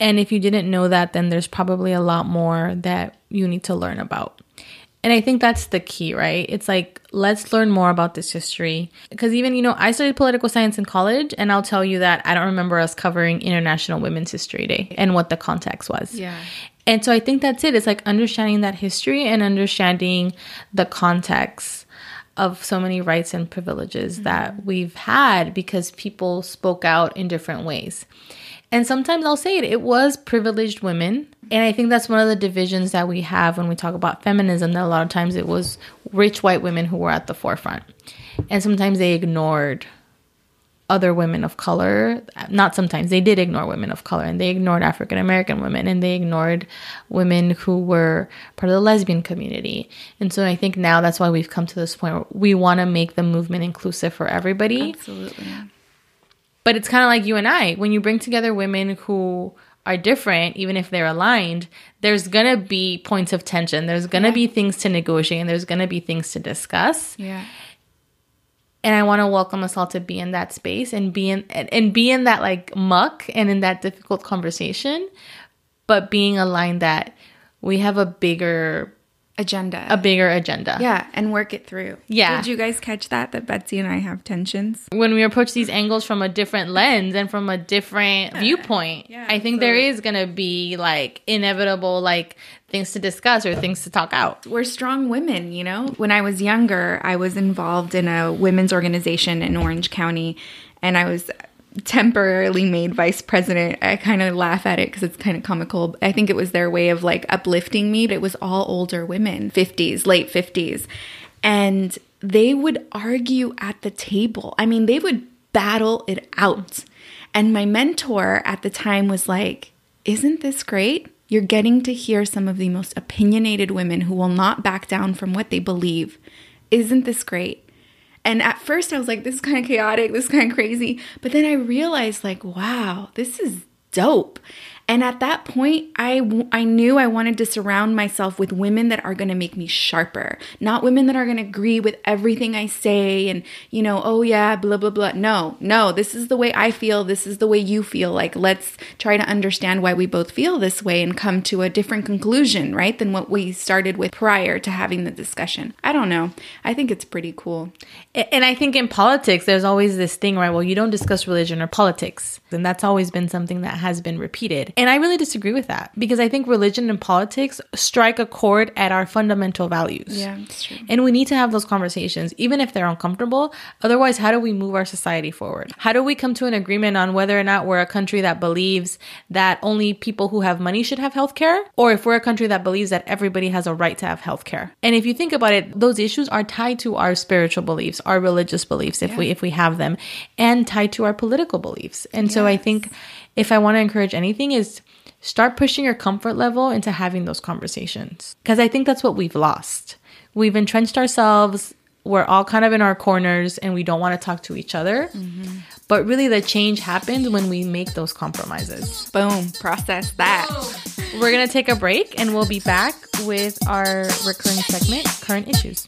[0.00, 3.64] And if you didn't know that, then there's probably a lot more that you need
[3.64, 4.42] to learn about.
[5.04, 6.44] And I think that's the key, right?
[6.48, 8.90] It's like, let's learn more about this history.
[9.10, 12.22] Because even, you know, I studied political science in college, and I'll tell you that
[12.26, 16.14] I don't remember us covering International Women's History Day and what the context was.
[16.14, 16.36] Yeah.
[16.86, 17.76] And so I think that's it.
[17.76, 20.32] It's like understanding that history and understanding
[20.74, 21.86] the context
[22.38, 24.24] of so many rights and privileges mm-hmm.
[24.24, 28.06] that we've had because people spoke out in different ways.
[28.70, 31.26] And sometimes I'll say it, it was privileged women.
[31.50, 34.22] And I think that's one of the divisions that we have when we talk about
[34.22, 35.78] feminism, that a lot of times it was
[36.12, 37.82] rich white women who were at the forefront.
[38.50, 39.86] And sometimes they ignored
[40.90, 42.22] other women of color.
[42.48, 46.02] Not sometimes, they did ignore women of color and they ignored African American women and
[46.02, 46.66] they ignored
[47.08, 49.90] women who were part of the lesbian community.
[50.18, 52.80] And so I think now that's why we've come to this point where we want
[52.80, 54.92] to make the movement inclusive for everybody.
[54.92, 55.46] Absolutely.
[56.64, 57.74] But it's kind of like you and I.
[57.74, 59.52] When you bring together women who
[59.84, 61.66] are different, even if they're aligned,
[62.02, 63.86] there's gonna be points of tension.
[63.86, 64.34] There's gonna yeah.
[64.34, 67.14] be things to negotiate and there's gonna be things to discuss.
[67.18, 67.44] Yeah
[68.84, 71.44] and I want to welcome us all to be in that space and be in
[71.50, 75.08] and, be in that like muck and in that difficult conversation,
[75.86, 77.16] but being aligned that
[77.60, 78.94] we have a bigger
[79.38, 79.86] agenda.
[79.88, 80.76] A bigger agenda.
[80.80, 81.96] Yeah, and work it through.
[82.08, 82.36] Yeah.
[82.36, 84.86] Did you guys catch that that Betsy and I have tensions?
[84.92, 88.40] When we approach these angles from a different lens and from a different yeah.
[88.40, 92.36] viewpoint, yeah, I think there is going to be like inevitable like
[92.68, 94.46] things to discuss or things to talk out.
[94.46, 95.86] We're strong women, you know?
[95.96, 100.36] When I was younger, I was involved in a women's organization in Orange County
[100.82, 101.30] and I was
[101.84, 103.78] temporarily made vice president.
[103.82, 105.96] I kind of laugh at it because it's kind of comical.
[106.02, 109.04] I think it was their way of like uplifting me, but it was all older
[109.04, 110.86] women, 50s, late 50s.
[111.42, 114.54] And they would argue at the table.
[114.58, 116.84] I mean, they would battle it out.
[117.34, 119.72] And my mentor at the time was like,
[120.04, 121.08] Isn't this great?
[121.28, 125.12] You're getting to hear some of the most opinionated women who will not back down
[125.12, 126.18] from what they believe.
[126.70, 127.67] Isn't this great?
[128.24, 130.54] And at first I was like, this is kind of chaotic, this is kind of
[130.54, 131.00] crazy.
[131.20, 134.38] But then I realized, like, wow, this is dope.
[134.88, 139.04] And at that point, I, I knew I wanted to surround myself with women that
[139.04, 142.56] are going to make me sharper, not women that are going to agree with everything
[142.56, 145.12] I say and, you know, oh yeah, blah, blah, blah.
[145.12, 147.04] No, no, this is the way I feel.
[147.04, 148.12] This is the way you feel.
[148.12, 151.68] Like, let's try to understand why we both feel this way and come to a
[151.68, 152.98] different conclusion, right?
[152.98, 155.74] Than what we started with prior to having the discussion.
[155.84, 156.30] I don't know.
[156.64, 157.72] I think it's pretty cool.
[158.14, 160.48] And I think in politics, there's always this thing, right?
[160.48, 162.40] Well, you don't discuss religion or politics.
[162.50, 164.72] And that's always been something that has been repeated.
[164.78, 168.70] And I really disagree with that because I think religion and politics strike a chord
[168.76, 170.16] at our fundamental values.
[170.16, 170.76] Yeah, that's true.
[170.88, 173.52] And we need to have those conversations, even if they're uncomfortable.
[173.82, 175.72] Otherwise, how do we move our society forward?
[175.78, 178.38] How do we come to an agreement on whether or not we're a country that
[178.38, 181.60] believes that only people who have money should have health care?
[181.74, 184.44] Or if we're a country that believes that everybody has a right to have health
[184.44, 184.72] care?
[184.84, 188.20] And if you think about it, those issues are tied to our spiritual beliefs, our
[188.20, 189.18] religious beliefs, if yeah.
[189.18, 189.96] we if we have them,
[190.38, 192.06] and tied to our political beliefs.
[192.12, 192.34] And yes.
[192.34, 192.92] so I think
[193.38, 194.80] if I want to encourage anything is
[195.20, 198.34] start pushing your comfort level into having those conversations.
[198.42, 199.96] Because I think that's what we've lost.
[200.34, 201.72] We've entrenched ourselves.
[202.02, 204.74] We're all kind of in our corners and we don't want to talk to each
[204.74, 205.08] other.
[205.08, 205.58] Mm-hmm.
[205.86, 209.08] But really, the change happens when we make those compromises.
[209.10, 210.48] Boom, process that.
[211.14, 215.48] We're going to take a break and we'll be back with our recurring segment, Current
[215.48, 215.86] Issues.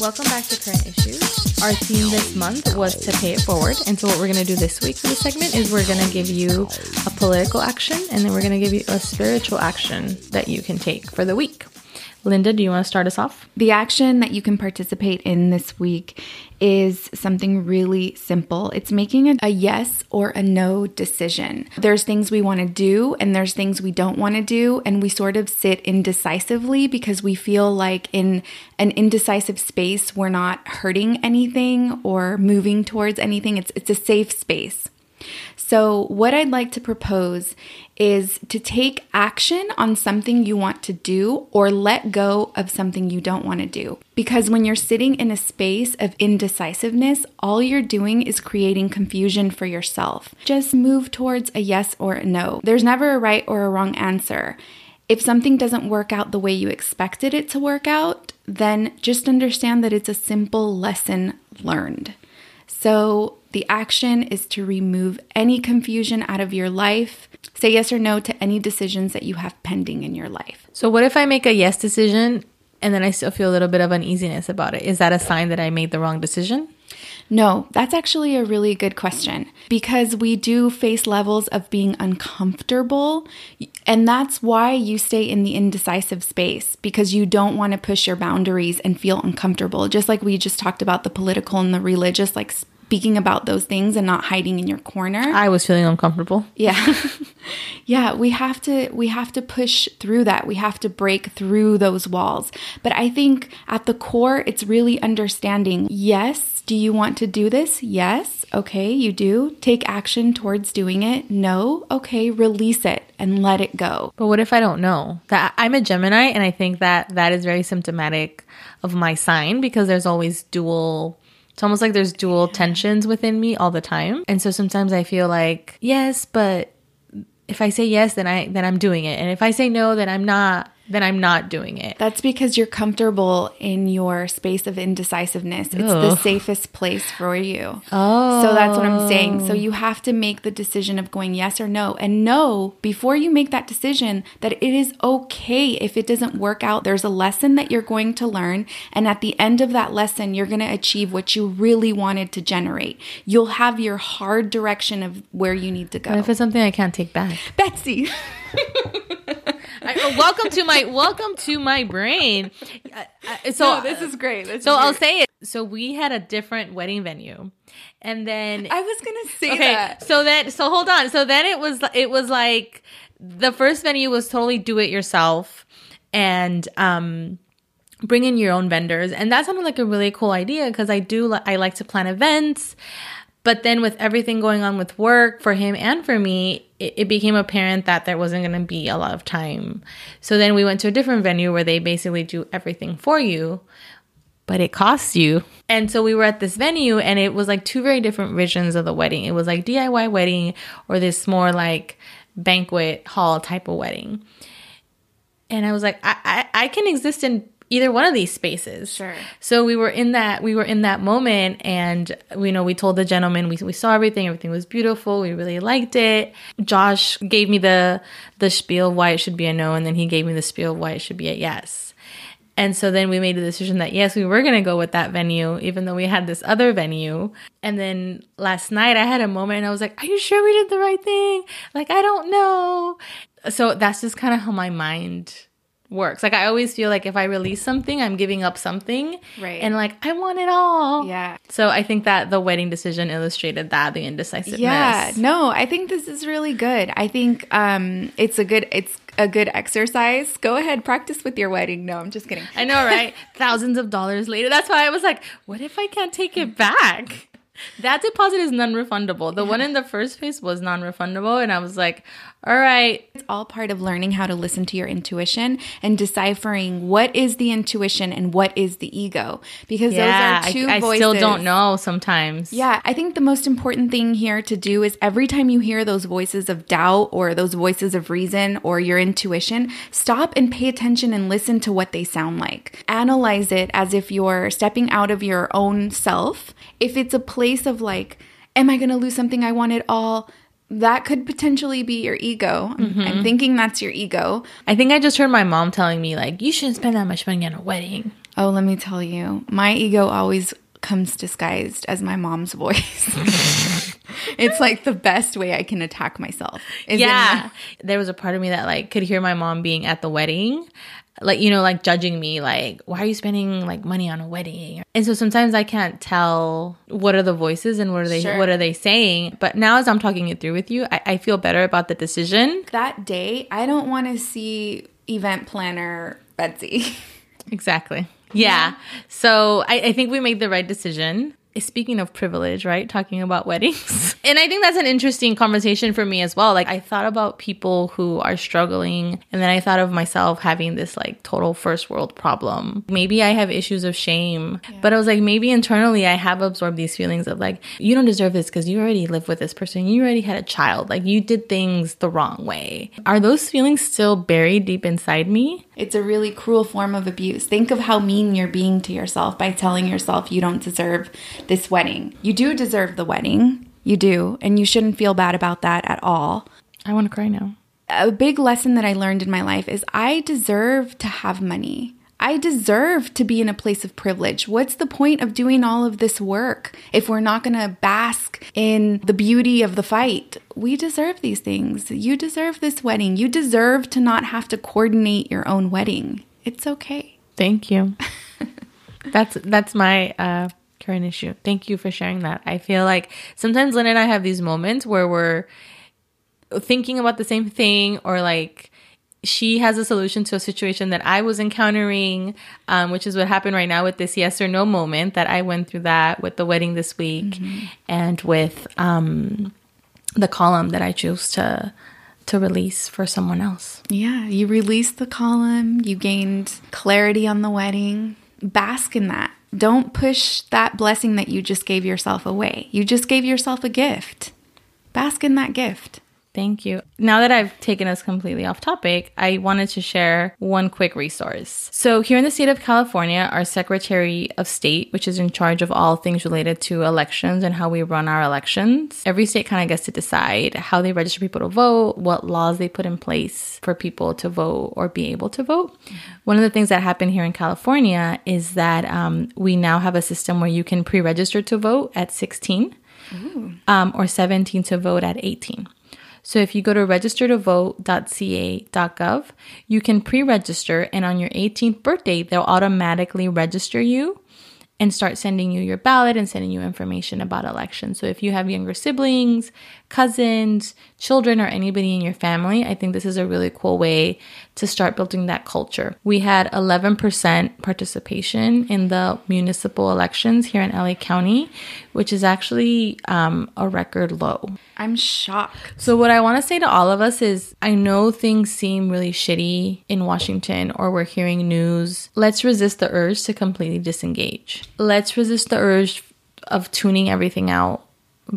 [0.00, 1.62] Welcome back to Current Issues.
[1.62, 3.76] Our theme this month was to pay it forward.
[3.86, 6.02] And so, what we're going to do this week for this segment is we're going
[6.02, 6.66] to give you
[7.06, 10.62] a political action and then we're going to give you a spiritual action that you
[10.62, 11.66] can take for the week.
[12.22, 13.48] Linda, do you want to start us off?
[13.56, 16.22] The action that you can participate in this week
[16.60, 18.70] is something really simple.
[18.70, 21.66] It's making a, a, yes or a no decision.
[21.78, 25.02] There's things we want to do and there's things we don't want to do, and
[25.02, 28.42] we sort of sit indecisively because we feel like in
[28.78, 33.56] an indecisive space we're not hurting anything or moving towards anything.
[33.56, 34.88] It's it's a safe space.
[35.70, 37.54] So, what I'd like to propose
[37.94, 43.08] is to take action on something you want to do or let go of something
[43.08, 43.96] you don't want to do.
[44.16, 49.48] Because when you're sitting in a space of indecisiveness, all you're doing is creating confusion
[49.48, 50.34] for yourself.
[50.44, 52.60] Just move towards a yes or a no.
[52.64, 54.56] There's never a right or a wrong answer.
[55.08, 59.28] If something doesn't work out the way you expected it to work out, then just
[59.28, 62.14] understand that it's a simple lesson learned.
[62.66, 67.28] So, the action is to remove any confusion out of your life.
[67.54, 70.68] Say yes or no to any decisions that you have pending in your life.
[70.72, 72.44] So, what if I make a yes decision
[72.82, 74.82] and then I still feel a little bit of uneasiness about it?
[74.82, 76.68] Is that a sign that I made the wrong decision?
[77.28, 83.28] No, that's actually a really good question because we do face levels of being uncomfortable.
[83.86, 88.06] And that's why you stay in the indecisive space because you don't want to push
[88.08, 89.86] your boundaries and feel uncomfortable.
[89.86, 92.52] Just like we just talked about the political and the religious, like
[92.90, 95.20] speaking about those things and not hiding in your corner.
[95.20, 96.44] I was feeling uncomfortable.
[96.56, 96.94] Yeah.
[97.86, 100.44] yeah, we have to we have to push through that.
[100.44, 102.50] We have to break through those walls.
[102.82, 107.48] But I think at the core it's really understanding, yes, do you want to do
[107.48, 107.80] this?
[107.80, 108.44] Yes.
[108.52, 109.56] Okay, you do.
[109.60, 111.30] Take action towards doing it.
[111.30, 111.86] No.
[111.92, 114.12] Okay, release it and let it go.
[114.16, 115.20] But what if I don't know?
[115.28, 118.44] That I'm a Gemini and I think that that is very symptomatic
[118.82, 121.19] of my sign because there's always dual
[121.60, 124.24] it's almost like there's dual tensions within me all the time.
[124.26, 126.72] And so sometimes I feel like, yes, but
[127.48, 129.20] if I say yes, then I then I'm doing it.
[129.20, 131.96] And if I say no, then I'm not then I'm not doing it.
[131.98, 135.68] That's because you're comfortable in your space of indecisiveness.
[135.68, 137.80] It's the safest place for you.
[137.92, 138.42] Oh.
[138.42, 139.46] So that's what I'm saying.
[139.46, 139.56] So oh.
[139.56, 141.94] you have to make the decision of going yes or no.
[141.94, 146.64] And know before you make that decision that it is okay if it doesn't work
[146.64, 146.82] out.
[146.82, 148.66] There's a lesson that you're going to learn.
[148.92, 152.32] And at the end of that lesson, you're going to achieve what you really wanted
[152.32, 153.00] to generate.
[153.24, 156.10] You'll have your hard direction of where you need to go.
[156.10, 157.38] What if it's something I can't take back?
[157.56, 158.08] Betsy.
[159.82, 162.50] I, welcome to my welcome to my brain.
[162.92, 163.04] Uh,
[163.52, 164.46] so no, this is great.
[164.46, 165.30] This so is I'll say it.
[165.42, 167.50] So we had a different wedding venue,
[168.02, 169.58] and then I was gonna say okay.
[169.58, 170.02] that.
[170.02, 171.08] So then, so hold on.
[171.10, 172.82] So then it was it was like
[173.18, 175.66] the first venue was totally do it yourself,
[176.12, 177.38] and um
[178.02, 180.98] bring in your own vendors and that sounded like a really cool idea because i
[180.98, 182.74] do i like to plan events
[183.42, 187.08] but then with everything going on with work for him and for me it, it
[187.08, 189.82] became apparent that there wasn't going to be a lot of time.
[190.20, 193.60] So then we went to a different venue where they basically do everything for you
[194.50, 195.44] but it costs you.
[195.68, 198.74] And so we were at this venue and it was like two very different visions
[198.74, 199.24] of the wedding.
[199.24, 200.54] It was like diy wedding
[200.88, 201.98] or this more like
[202.34, 204.24] banquet hall type of wedding.
[205.50, 208.92] And i was like i, I, I can exist in either one of these spaces.
[208.92, 209.14] Sure.
[209.38, 212.96] So we were in that we were in that moment and we know we told
[212.96, 216.34] the gentleman we, we saw everything, everything was beautiful, we really liked it.
[216.60, 218.02] Josh gave me the
[218.38, 220.42] the spiel of why it should be a no and then he gave me the
[220.42, 221.94] spiel of why it should be a yes.
[222.56, 224.92] And so then we made a decision that yes, we were going to go with
[224.92, 227.32] that venue, even though we had this other venue.
[227.62, 230.44] And then last night I had a moment and I was like, Are you sure
[230.44, 231.44] we did the right thing?
[231.72, 232.98] Like, I don't know.
[233.48, 235.46] So that's just kind of how my mind
[235.90, 236.22] works.
[236.22, 239.18] Like I always feel like if I release something, I'm giving up something.
[239.40, 239.60] Right.
[239.62, 241.06] And like I want it all.
[241.06, 241.36] Yeah.
[241.48, 244.60] So I think that the wedding decision illustrated that, the indecisiveness.
[244.60, 245.12] Yeah.
[245.16, 246.92] No, I think this is really good.
[246.96, 250.36] I think um it's a good it's a good exercise.
[250.38, 251.84] Go ahead, practice with your wedding.
[251.84, 252.44] No, I'm just kidding.
[252.54, 253.14] I know, right?
[253.34, 254.48] Thousands of dollars later.
[254.48, 257.26] That's why I was like, what if I can't take it back?
[257.80, 259.34] That deposit is non-refundable.
[259.34, 262.04] The one in the first place was non-refundable and I was like,
[262.46, 263.08] all right.
[263.14, 267.36] It's all part of learning how to listen to your intuition and deciphering what is
[267.36, 270.98] the intuition and what is the ego because Yeah, those are two I, I voices.
[270.98, 272.52] still don't know sometimes.
[272.52, 275.84] Yeah, I think the most important thing here to do is every time you hear
[275.84, 280.68] those voices of doubt or those voices of reason or your intuition, stop and pay
[280.68, 282.82] attention and listen to what they sound like.
[282.88, 286.54] Analyze it as if you're stepping out of your own self.
[286.80, 288.16] If it's a place of like,
[288.56, 290.30] am I going to lose something I want it all?
[290.70, 292.74] That could potentially be your ego.
[292.78, 293.22] I'm, I'm mm-hmm.
[293.22, 294.44] thinking that's your ego.
[294.68, 297.26] I think I just heard my mom telling me like, you shouldn't spend that much
[297.26, 298.12] money on a wedding.
[298.36, 303.08] Oh, let me tell you, my ego always comes disguised as my mom's voice.
[304.38, 306.62] it's like the best way I can attack myself.
[306.86, 307.50] is yeah.
[307.82, 310.08] There was a part of me that like could hear my mom being at the
[310.08, 310.68] wedding.
[311.20, 314.26] Like, you know, like judging me, like, why are you spending like money on a
[314.26, 314.82] wedding?
[314.94, 318.38] And so sometimes I can't tell what are the voices and what are they Sure.
[318.38, 319.36] what are they saying.
[319.38, 321.94] But now as I'm talking it through with you, I, I feel better about the
[321.94, 322.64] decision.
[322.72, 326.96] that day, I don't want to see event planner Betsy.
[327.52, 328.06] Exactly.
[328.32, 328.74] Yeah.
[329.08, 331.34] So I, I think we made the right decision.
[331.58, 332.88] Speaking of privilege, right?
[332.88, 334.14] Talking about weddings.
[334.24, 336.54] and I think that's an interesting conversation for me as well.
[336.54, 340.76] Like, I thought about people who are struggling, and then I thought of myself having
[340.76, 342.84] this like total first world problem.
[342.88, 346.76] Maybe I have issues of shame, but I was like, maybe internally I have absorbed
[346.76, 349.86] these feelings of like, you don't deserve this because you already live with this person.
[349.86, 350.88] You already had a child.
[350.88, 352.92] Like, you did things the wrong way.
[353.06, 355.66] Are those feelings still buried deep inside me?
[355.74, 357.46] It's a really cruel form of abuse.
[357.46, 361.10] Think of how mean you're being to yourself by telling yourself you don't deserve
[361.50, 362.14] this wedding.
[362.22, 363.68] You do deserve the wedding.
[363.82, 364.38] You do.
[364.40, 366.48] And you shouldn't feel bad about that at all.
[366.86, 367.56] I want to cry now.
[367.88, 371.96] A big lesson that I learned in my life is I deserve to have money.
[372.20, 374.46] I deserve to be in a place of privilege.
[374.46, 378.44] What's the point of doing all of this work if we're not going to bask
[378.54, 380.36] in the beauty of the fight?
[380.54, 381.90] We deserve these things.
[381.90, 383.16] You deserve this wedding.
[383.16, 386.22] You deserve to not have to coordinate your own wedding.
[386.44, 387.18] It's okay.
[387.36, 387.96] Thank you.
[389.12, 390.50] that's that's my uh
[390.80, 391.34] current issue.
[391.44, 392.42] Thank you for sharing that.
[392.44, 395.46] I feel like sometimes Lynn and I have these moments where we're
[396.58, 398.70] thinking about the same thing or like
[399.22, 402.34] she has a solution to a situation that I was encountering,
[402.68, 405.42] um, which is what happened right now with this yes or no moment that I
[405.42, 407.38] went through that with the wedding this week
[407.86, 409.52] and with um,
[410.14, 411.72] the column that I chose to
[412.26, 413.82] to release for someone else.
[413.88, 418.14] Yeah, you released the column, you gained clarity on the wedding.
[418.40, 419.32] Bask in that.
[419.56, 422.68] Don't push that blessing that you just gave yourself away.
[422.70, 424.32] You just gave yourself a gift.
[424.92, 425.99] Bask in that gift.
[426.32, 426.80] Thank you.
[426.96, 431.68] Now that I've taken us completely off topic, I wanted to share one quick resource.
[431.72, 435.60] So, here in the state of California, our Secretary of State, which is in charge
[435.60, 439.60] of all things related to elections and how we run our elections, every state kind
[439.60, 442.96] of gets to decide how they register people to vote, what laws they put in
[442.96, 445.76] place for people to vote or be able to vote.
[446.24, 449.96] One of the things that happened here in California is that um, we now have
[449.96, 452.76] a system where you can pre register to vote at 16
[453.66, 455.66] um, or 17 to vote at 18.
[456.30, 459.24] So if you go to registertovote.ca.gov,
[459.66, 464.20] you can pre-register and on your 18th birthday, they'll automatically register you
[464.78, 467.98] and start sending you your ballot and sending you information about elections.
[467.98, 469.50] So if you have younger siblings,
[469.88, 474.20] cousins, children, or anybody in your family, I think this is a really cool way
[474.60, 475.96] to start building that culture.
[476.04, 481.50] We had 11% participation in the municipal elections here in LA County,
[481.92, 484.48] which is actually um, a record low.
[484.76, 485.74] I'm shocked.
[485.76, 488.90] So, what I want to say to all of us is I know things seem
[488.90, 492.10] really shitty in Washington or we're hearing news.
[492.14, 494.64] Let's resist the urge to completely disengage.
[494.78, 496.04] Let's resist the urge
[496.44, 497.86] of tuning everything out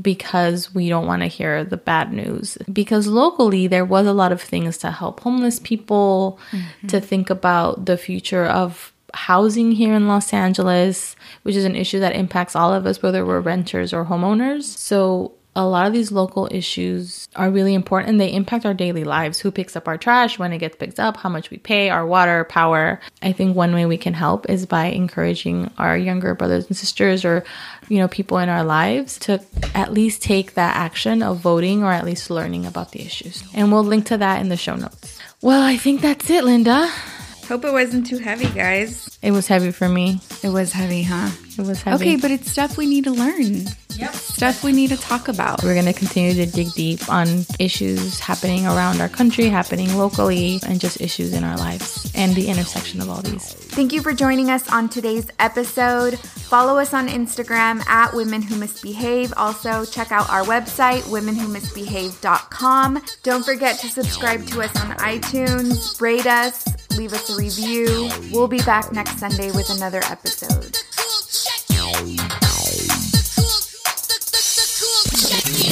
[0.02, 2.58] because we don't want to hear the bad news.
[2.72, 6.88] Because locally, there was a lot of things to help homeless people, mm-hmm.
[6.88, 12.00] to think about the future of housing here in Los Angeles, which is an issue
[12.00, 14.64] that impacts all of us, whether we're renters or homeowners.
[14.64, 19.04] So, a lot of these local issues are really important and they impact our daily
[19.04, 19.40] lives.
[19.40, 22.06] Who picks up our trash, when it gets picked up, how much we pay, our
[22.06, 23.00] water, power.
[23.22, 27.24] I think one way we can help is by encouraging our younger brothers and sisters
[27.24, 27.44] or,
[27.88, 29.44] you know, people in our lives to
[29.76, 33.44] at least take that action of voting or at least learning about the issues.
[33.54, 35.20] And we'll link to that in the show notes.
[35.42, 36.90] Well, I think that's it, Linda.
[37.48, 39.20] Hope it wasn't too heavy, guys.
[39.22, 40.22] It was heavy for me.
[40.42, 41.30] It was heavy, huh?
[41.58, 42.04] It was heavy.
[42.04, 43.66] Okay, but it's stuff we need to learn.
[43.98, 44.14] Yep.
[44.14, 45.64] Stuff we need to talk about.
[45.64, 50.60] We're going to continue to dig deep on issues happening around our country, happening locally,
[50.66, 53.54] and just issues in our lives and the intersection of all these.
[53.54, 56.20] Thank you for joining us on today's episode.
[56.20, 59.34] Follow us on Instagram at Women Who Misbehave.
[59.38, 63.02] Also, check out our website, womenwhomisbehave.com.
[63.24, 66.66] Don't forget to subscribe to us on iTunes, rate us,
[66.98, 68.10] leave us a review.
[68.32, 70.78] We'll be back next Sunday with another episode.
[75.30, 75.63] Yeah.